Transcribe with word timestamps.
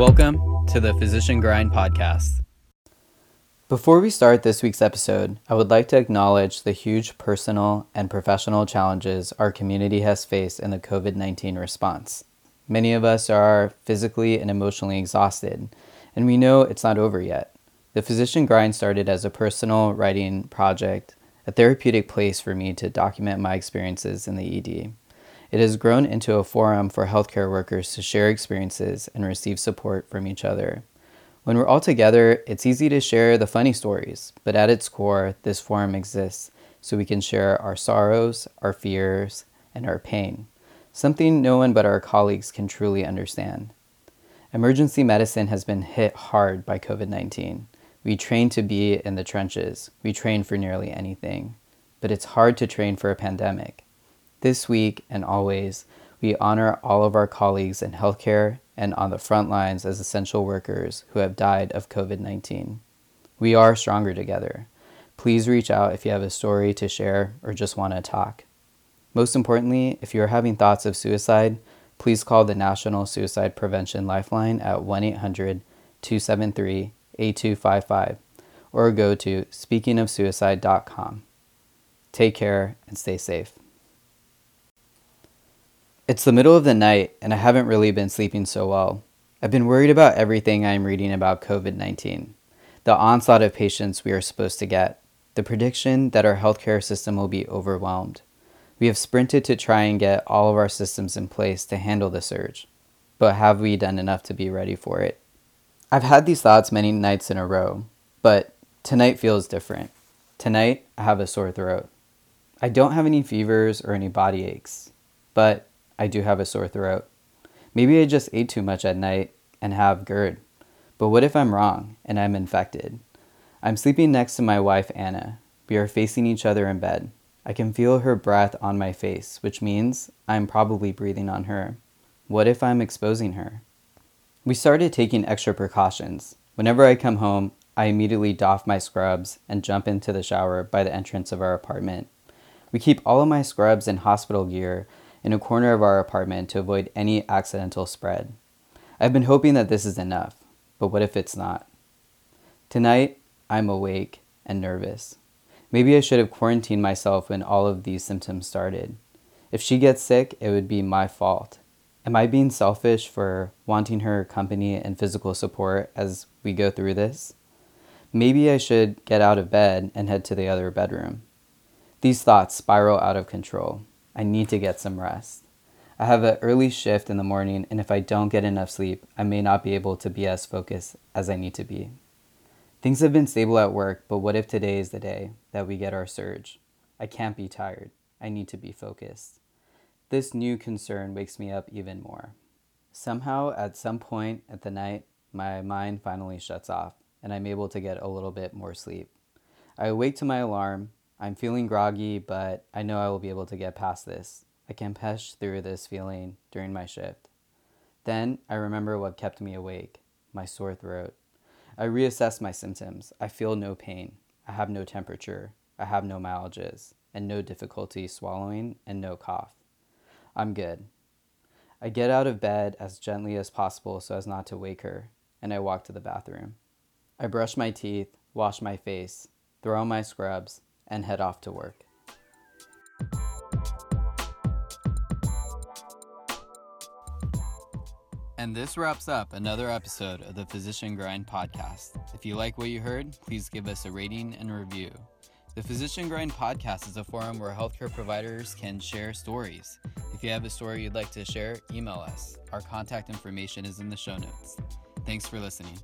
Welcome 0.00 0.66
to 0.68 0.80
the 0.80 0.94
Physician 0.94 1.40
Grind 1.40 1.72
podcast. 1.72 2.40
Before 3.68 4.00
we 4.00 4.08
start 4.08 4.42
this 4.42 4.62
week's 4.62 4.80
episode, 4.80 5.38
I 5.46 5.54
would 5.54 5.68
like 5.68 5.88
to 5.88 5.98
acknowledge 5.98 6.62
the 6.62 6.72
huge 6.72 7.18
personal 7.18 7.86
and 7.94 8.08
professional 8.08 8.64
challenges 8.64 9.34
our 9.38 9.52
community 9.52 10.00
has 10.00 10.24
faced 10.24 10.58
in 10.58 10.70
the 10.70 10.78
COVID 10.78 11.16
19 11.16 11.58
response. 11.58 12.24
Many 12.66 12.94
of 12.94 13.04
us 13.04 13.28
are 13.28 13.74
physically 13.84 14.40
and 14.40 14.50
emotionally 14.50 14.98
exhausted, 14.98 15.68
and 16.16 16.24
we 16.24 16.38
know 16.38 16.62
it's 16.62 16.82
not 16.82 16.96
over 16.96 17.20
yet. 17.20 17.54
The 17.92 18.00
Physician 18.00 18.46
Grind 18.46 18.74
started 18.74 19.06
as 19.06 19.26
a 19.26 19.30
personal 19.30 19.92
writing 19.92 20.44
project, 20.44 21.14
a 21.46 21.52
therapeutic 21.52 22.08
place 22.08 22.40
for 22.40 22.54
me 22.54 22.72
to 22.72 22.88
document 22.88 23.42
my 23.42 23.52
experiences 23.52 24.26
in 24.26 24.36
the 24.36 24.56
ED. 24.56 24.94
It 25.50 25.58
has 25.58 25.76
grown 25.76 26.06
into 26.06 26.34
a 26.34 26.44
forum 26.44 26.88
for 26.88 27.06
healthcare 27.06 27.50
workers 27.50 27.92
to 27.94 28.02
share 28.02 28.28
experiences 28.28 29.08
and 29.14 29.24
receive 29.24 29.58
support 29.58 30.08
from 30.08 30.28
each 30.28 30.44
other. 30.44 30.84
When 31.42 31.56
we're 31.56 31.66
all 31.66 31.80
together, 31.80 32.44
it's 32.46 32.66
easy 32.66 32.88
to 32.88 33.00
share 33.00 33.36
the 33.36 33.48
funny 33.48 33.72
stories, 33.72 34.32
but 34.44 34.54
at 34.54 34.70
its 34.70 34.88
core, 34.88 35.34
this 35.42 35.60
forum 35.60 35.96
exists 35.96 36.52
so 36.80 36.96
we 36.96 37.04
can 37.04 37.20
share 37.20 37.60
our 37.60 37.74
sorrows, 37.74 38.46
our 38.62 38.72
fears, 38.72 39.44
and 39.74 39.86
our 39.86 39.98
pain, 39.98 40.46
something 40.92 41.42
no 41.42 41.56
one 41.56 41.72
but 41.72 41.86
our 41.86 42.00
colleagues 42.00 42.52
can 42.52 42.68
truly 42.68 43.04
understand. 43.04 43.72
Emergency 44.52 45.02
medicine 45.02 45.48
has 45.48 45.64
been 45.64 45.82
hit 45.82 46.14
hard 46.14 46.64
by 46.64 46.78
COVID 46.78 47.08
19. 47.08 47.66
We 48.04 48.16
train 48.16 48.48
to 48.50 48.62
be 48.62 48.94
in 48.94 49.16
the 49.16 49.24
trenches, 49.24 49.90
we 50.02 50.12
train 50.12 50.44
for 50.44 50.56
nearly 50.56 50.90
anything, 50.92 51.56
but 52.00 52.12
it's 52.12 52.36
hard 52.36 52.56
to 52.58 52.66
train 52.68 52.96
for 52.96 53.10
a 53.10 53.16
pandemic. 53.16 53.84
This 54.40 54.68
week 54.68 55.04
and 55.10 55.24
always, 55.24 55.84
we 56.20 56.34
honor 56.36 56.78
all 56.82 57.04
of 57.04 57.14
our 57.14 57.26
colleagues 57.26 57.82
in 57.82 57.92
healthcare 57.92 58.60
and 58.76 58.94
on 58.94 59.10
the 59.10 59.18
front 59.18 59.50
lines 59.50 59.84
as 59.84 60.00
essential 60.00 60.44
workers 60.44 61.04
who 61.10 61.18
have 61.18 61.36
died 61.36 61.72
of 61.72 61.90
COVID 61.90 62.20
19. 62.20 62.80
We 63.38 63.54
are 63.54 63.76
stronger 63.76 64.14
together. 64.14 64.66
Please 65.18 65.48
reach 65.48 65.70
out 65.70 65.92
if 65.92 66.06
you 66.06 66.12
have 66.12 66.22
a 66.22 66.30
story 66.30 66.72
to 66.74 66.88
share 66.88 67.34
or 67.42 67.52
just 67.52 67.76
want 67.76 67.92
to 67.94 68.00
talk. 68.00 68.44
Most 69.12 69.36
importantly, 69.36 69.98
if 70.00 70.14
you 70.14 70.22
are 70.22 70.28
having 70.28 70.56
thoughts 70.56 70.86
of 70.86 70.96
suicide, 70.96 71.58
please 71.98 72.24
call 72.24 72.46
the 72.46 72.54
National 72.54 73.04
Suicide 73.04 73.56
Prevention 73.56 74.06
Lifeline 74.06 74.60
at 74.60 74.82
1 74.82 75.04
800 75.04 75.60
273 76.00 76.92
8255 77.18 78.16
or 78.72 78.90
go 78.90 79.14
to 79.14 79.44
speakingofsuicide.com. 79.50 81.24
Take 82.12 82.34
care 82.34 82.76
and 82.88 82.96
stay 82.96 83.18
safe. 83.18 83.59
It's 86.10 86.24
the 86.24 86.32
middle 86.32 86.56
of 86.56 86.64
the 86.64 86.74
night, 86.74 87.14
and 87.22 87.32
I 87.32 87.36
haven't 87.36 87.68
really 87.68 87.92
been 87.92 88.08
sleeping 88.08 88.44
so 88.44 88.66
well. 88.66 89.04
I've 89.40 89.52
been 89.52 89.66
worried 89.66 89.90
about 89.90 90.16
everything 90.16 90.66
I'm 90.66 90.82
reading 90.82 91.12
about 91.12 91.40
COVID 91.40 91.76
19 91.76 92.34
the 92.82 92.96
onslaught 92.96 93.42
of 93.42 93.54
patients 93.54 94.04
we 94.04 94.10
are 94.10 94.20
supposed 94.20 94.58
to 94.58 94.66
get, 94.66 95.04
the 95.36 95.44
prediction 95.44 96.10
that 96.10 96.24
our 96.24 96.38
healthcare 96.38 96.82
system 96.82 97.14
will 97.14 97.28
be 97.28 97.46
overwhelmed. 97.46 98.22
We 98.80 98.88
have 98.88 98.98
sprinted 98.98 99.44
to 99.44 99.54
try 99.54 99.82
and 99.82 100.00
get 100.00 100.24
all 100.26 100.50
of 100.50 100.56
our 100.56 100.68
systems 100.68 101.16
in 101.16 101.28
place 101.28 101.64
to 101.66 101.76
handle 101.76 102.10
the 102.10 102.20
surge, 102.20 102.66
but 103.20 103.36
have 103.36 103.60
we 103.60 103.76
done 103.76 104.00
enough 104.00 104.24
to 104.24 104.34
be 104.34 104.50
ready 104.50 104.74
for 104.74 105.00
it? 105.00 105.20
I've 105.92 106.02
had 106.02 106.26
these 106.26 106.42
thoughts 106.42 106.72
many 106.72 106.90
nights 106.90 107.30
in 107.30 107.36
a 107.36 107.46
row, 107.46 107.84
but 108.20 108.56
tonight 108.82 109.20
feels 109.20 109.46
different. 109.46 109.92
Tonight, 110.38 110.86
I 110.98 111.04
have 111.04 111.20
a 111.20 111.28
sore 111.28 111.52
throat. 111.52 111.88
I 112.60 112.68
don't 112.68 112.94
have 112.94 113.06
any 113.06 113.22
fevers 113.22 113.80
or 113.80 113.94
any 113.94 114.08
body 114.08 114.44
aches, 114.44 114.90
but 115.34 115.68
I 116.00 116.06
do 116.06 116.22
have 116.22 116.40
a 116.40 116.46
sore 116.46 116.66
throat. 116.66 117.06
Maybe 117.74 118.00
I 118.00 118.06
just 118.06 118.30
ate 118.32 118.48
too 118.48 118.62
much 118.62 118.86
at 118.86 118.96
night 118.96 119.34
and 119.60 119.74
have 119.74 120.06
GERD. 120.06 120.38
But 120.96 121.10
what 121.10 121.22
if 121.22 121.36
I'm 121.36 121.54
wrong 121.54 121.96
and 122.06 122.18
I'm 122.18 122.34
infected? 122.34 122.98
I'm 123.62 123.76
sleeping 123.76 124.10
next 124.10 124.36
to 124.36 124.42
my 124.42 124.58
wife, 124.58 124.90
Anna. 124.94 125.40
We 125.68 125.76
are 125.76 125.86
facing 125.86 126.24
each 126.24 126.46
other 126.46 126.66
in 126.66 126.78
bed. 126.78 127.10
I 127.44 127.52
can 127.52 127.74
feel 127.74 127.98
her 127.98 128.16
breath 128.16 128.56
on 128.62 128.78
my 128.78 128.94
face, 128.94 129.38
which 129.42 129.60
means 129.60 130.10
I'm 130.26 130.46
probably 130.46 130.90
breathing 130.90 131.28
on 131.28 131.44
her. 131.44 131.76
What 132.28 132.48
if 132.48 132.62
I'm 132.62 132.80
exposing 132.80 133.34
her? 133.34 133.60
We 134.42 134.54
started 134.54 134.94
taking 134.94 135.26
extra 135.26 135.52
precautions. 135.52 136.36
Whenever 136.54 136.86
I 136.86 136.94
come 136.94 137.16
home, 137.16 137.52
I 137.76 137.84
immediately 137.84 138.32
doff 138.32 138.66
my 138.66 138.78
scrubs 138.78 139.38
and 139.48 139.62
jump 139.62 139.86
into 139.86 140.14
the 140.14 140.22
shower 140.22 140.64
by 140.64 140.82
the 140.82 140.94
entrance 140.94 141.30
of 141.30 141.42
our 141.42 141.52
apartment. 141.52 142.08
We 142.72 142.78
keep 142.78 143.00
all 143.04 143.20
of 143.20 143.28
my 143.28 143.42
scrubs 143.42 143.86
and 143.86 144.00
hospital 144.00 144.46
gear 144.46 144.86
in 145.22 145.32
a 145.32 145.38
corner 145.38 145.72
of 145.72 145.82
our 145.82 145.98
apartment 145.98 146.48
to 146.50 146.58
avoid 146.58 146.90
any 146.94 147.28
accidental 147.28 147.86
spread. 147.86 148.32
I've 148.98 149.12
been 149.12 149.24
hoping 149.24 149.54
that 149.54 149.68
this 149.68 149.84
is 149.84 149.98
enough, 149.98 150.36
but 150.78 150.88
what 150.88 151.02
if 151.02 151.16
it's 151.16 151.36
not? 151.36 151.68
Tonight, 152.68 153.18
I'm 153.48 153.68
awake 153.68 154.20
and 154.46 154.60
nervous. 154.60 155.16
Maybe 155.72 155.96
I 155.96 156.00
should 156.00 156.18
have 156.18 156.30
quarantined 156.30 156.82
myself 156.82 157.30
when 157.30 157.42
all 157.42 157.66
of 157.66 157.84
these 157.84 158.04
symptoms 158.04 158.46
started. 158.46 158.96
If 159.52 159.60
she 159.60 159.78
gets 159.78 160.02
sick, 160.02 160.36
it 160.40 160.50
would 160.50 160.68
be 160.68 160.82
my 160.82 161.08
fault. 161.08 161.58
Am 162.06 162.16
I 162.16 162.26
being 162.26 162.50
selfish 162.50 163.08
for 163.08 163.52
wanting 163.66 164.00
her 164.00 164.24
company 164.24 164.76
and 164.76 164.98
physical 164.98 165.34
support 165.34 165.90
as 165.94 166.26
we 166.42 166.52
go 166.52 166.70
through 166.70 166.94
this? 166.94 167.34
Maybe 168.12 168.50
I 168.50 168.56
should 168.56 169.04
get 169.04 169.20
out 169.20 169.38
of 169.38 169.50
bed 169.50 169.90
and 169.94 170.08
head 170.08 170.24
to 170.26 170.34
the 170.34 170.48
other 170.48 170.70
bedroom. 170.70 171.22
These 172.00 172.22
thoughts 172.22 172.54
spiral 172.54 172.98
out 172.98 173.16
of 173.16 173.26
control. 173.26 173.82
I 174.14 174.22
need 174.22 174.48
to 174.48 174.58
get 174.58 174.80
some 174.80 175.00
rest. 175.00 175.46
I 175.98 176.06
have 176.06 176.24
an 176.24 176.38
early 176.40 176.70
shift 176.70 177.10
in 177.10 177.18
the 177.18 177.24
morning, 177.24 177.66
and 177.70 177.78
if 177.78 177.90
I 177.90 178.00
don't 178.00 178.30
get 178.30 178.44
enough 178.44 178.70
sleep, 178.70 179.04
I 179.18 179.22
may 179.22 179.42
not 179.42 179.62
be 179.62 179.74
able 179.74 179.96
to 179.98 180.10
be 180.10 180.26
as 180.26 180.46
focused 180.46 180.96
as 181.14 181.28
I 181.28 181.36
need 181.36 181.54
to 181.54 181.64
be. 181.64 181.90
Things 182.80 183.00
have 183.00 183.12
been 183.12 183.26
stable 183.26 183.58
at 183.58 183.74
work, 183.74 184.06
but 184.08 184.18
what 184.18 184.34
if 184.34 184.46
today 184.46 184.78
is 184.78 184.90
the 184.90 184.98
day 184.98 185.32
that 185.52 185.66
we 185.66 185.76
get 185.76 185.92
our 185.92 186.06
surge? 186.06 186.58
I 186.98 187.06
can't 187.06 187.36
be 187.36 187.48
tired. 187.48 187.90
I 188.20 188.30
need 188.30 188.48
to 188.48 188.56
be 188.56 188.72
focused. 188.72 189.40
This 190.08 190.32
new 190.32 190.56
concern 190.56 191.14
wakes 191.14 191.38
me 191.38 191.52
up 191.52 191.68
even 191.70 192.02
more. 192.02 192.30
Somehow, 192.92 193.52
at 193.56 193.76
some 193.76 193.98
point 193.98 194.42
at 194.48 194.62
the 194.62 194.70
night, 194.70 195.04
my 195.32 195.60
mind 195.60 196.02
finally 196.02 196.38
shuts 196.38 196.70
off, 196.70 196.94
and 197.22 197.32
I'm 197.32 197.46
able 197.46 197.68
to 197.68 197.80
get 197.80 198.02
a 198.02 198.08
little 198.08 198.30
bit 198.32 198.54
more 198.54 198.74
sleep. 198.74 199.10
I 199.78 199.86
awake 199.88 200.16
to 200.16 200.24
my 200.24 200.38
alarm, 200.38 200.90
I'm 201.22 201.34
feeling 201.34 201.66
groggy, 201.66 202.18
but 202.18 202.64
I 202.72 202.82
know 202.82 202.98
I 202.98 203.10
will 203.10 203.18
be 203.18 203.28
able 203.28 203.44
to 203.44 203.56
get 203.56 203.76
past 203.76 204.06
this. 204.06 204.46
I 204.70 204.72
can 204.72 204.94
push 204.94 205.32
through 205.32 205.60
this 205.60 205.86
feeling 205.86 206.38
during 206.50 206.72
my 206.72 206.86
shift. 206.86 207.28
Then 208.04 208.38
I 208.48 208.54
remember 208.54 208.98
what 208.98 209.18
kept 209.18 209.40
me 209.40 209.52
awake 209.52 210.00
my 210.32 210.46
sore 210.46 210.74
throat. 210.74 211.14
I 211.76 211.84
reassess 211.86 212.40
my 212.40 212.52
symptoms. 212.52 213.12
I 213.20 213.28
feel 213.28 213.54
no 213.54 213.74
pain. 213.74 214.12
I 214.48 214.52
have 214.52 214.70
no 214.70 214.84
temperature. 214.84 215.52
I 215.78 215.84
have 215.84 216.04
no 216.04 216.18
myalgias, 216.18 216.94
and 217.12 217.28
no 217.28 217.42
difficulty 217.42 218.06
swallowing, 218.06 218.76
and 218.86 219.00
no 219.00 219.16
cough. 219.16 219.52
I'm 220.34 220.54
good. 220.54 220.84
I 221.82 221.88
get 221.88 222.10
out 222.10 222.26
of 222.26 222.40
bed 222.40 222.76
as 222.78 222.98
gently 222.98 223.36
as 223.36 223.50
possible 223.50 224.00
so 224.00 224.16
as 224.16 224.26
not 224.26 224.46
to 224.46 224.56
wake 224.56 224.82
her, 224.82 225.10
and 225.42 225.52
I 225.52 225.58
walk 225.58 225.84
to 225.84 225.92
the 225.92 226.00
bathroom. 226.00 226.54
I 227.18 227.26
brush 227.26 227.56
my 227.56 227.70
teeth, 227.70 228.16
wash 228.32 228.62
my 228.62 228.76
face, 228.76 229.28
throw 229.62 229.80
on 229.80 229.88
my 229.88 230.02
scrubs, 230.02 230.60
and 230.90 231.04
head 231.04 231.20
off 231.20 231.40
to 231.42 231.52
work. 231.52 231.84
And 238.38 238.56
this 238.56 238.78
wraps 238.78 239.06
up 239.06 239.34
another 239.34 239.68
episode 239.68 240.22
of 240.22 240.34
the 240.34 240.46
Physician 240.46 240.94
Grind 240.94 241.26
podcast. 241.26 241.98
If 242.14 242.24
you 242.24 242.36
like 242.36 242.56
what 242.56 242.70
you 242.70 242.80
heard, 242.80 243.14
please 243.20 243.50
give 243.50 243.68
us 243.68 243.84
a 243.84 243.90
rating 243.90 244.34
and 244.36 244.50
review. 244.50 244.90
The 245.54 245.62
Physician 245.62 246.08
Grind 246.08 246.32
podcast 246.32 246.88
is 246.88 246.96
a 246.96 247.04
forum 247.04 247.38
where 247.38 247.52
healthcare 247.52 247.92
providers 247.92 248.54
can 248.54 248.80
share 248.80 249.12
stories. 249.12 249.78
If 250.14 250.24
you 250.24 250.30
have 250.30 250.46
a 250.46 250.50
story 250.50 250.82
you'd 250.82 250.94
like 250.94 251.10
to 251.10 251.24
share, 251.24 251.58
email 251.70 252.02
us. 252.06 252.38
Our 252.50 252.62
contact 252.62 253.10
information 253.10 253.66
is 253.66 253.78
in 253.78 253.90
the 253.90 253.96
show 253.96 254.16
notes. 254.16 254.56
Thanks 255.04 255.26
for 255.26 255.38
listening. 255.38 255.78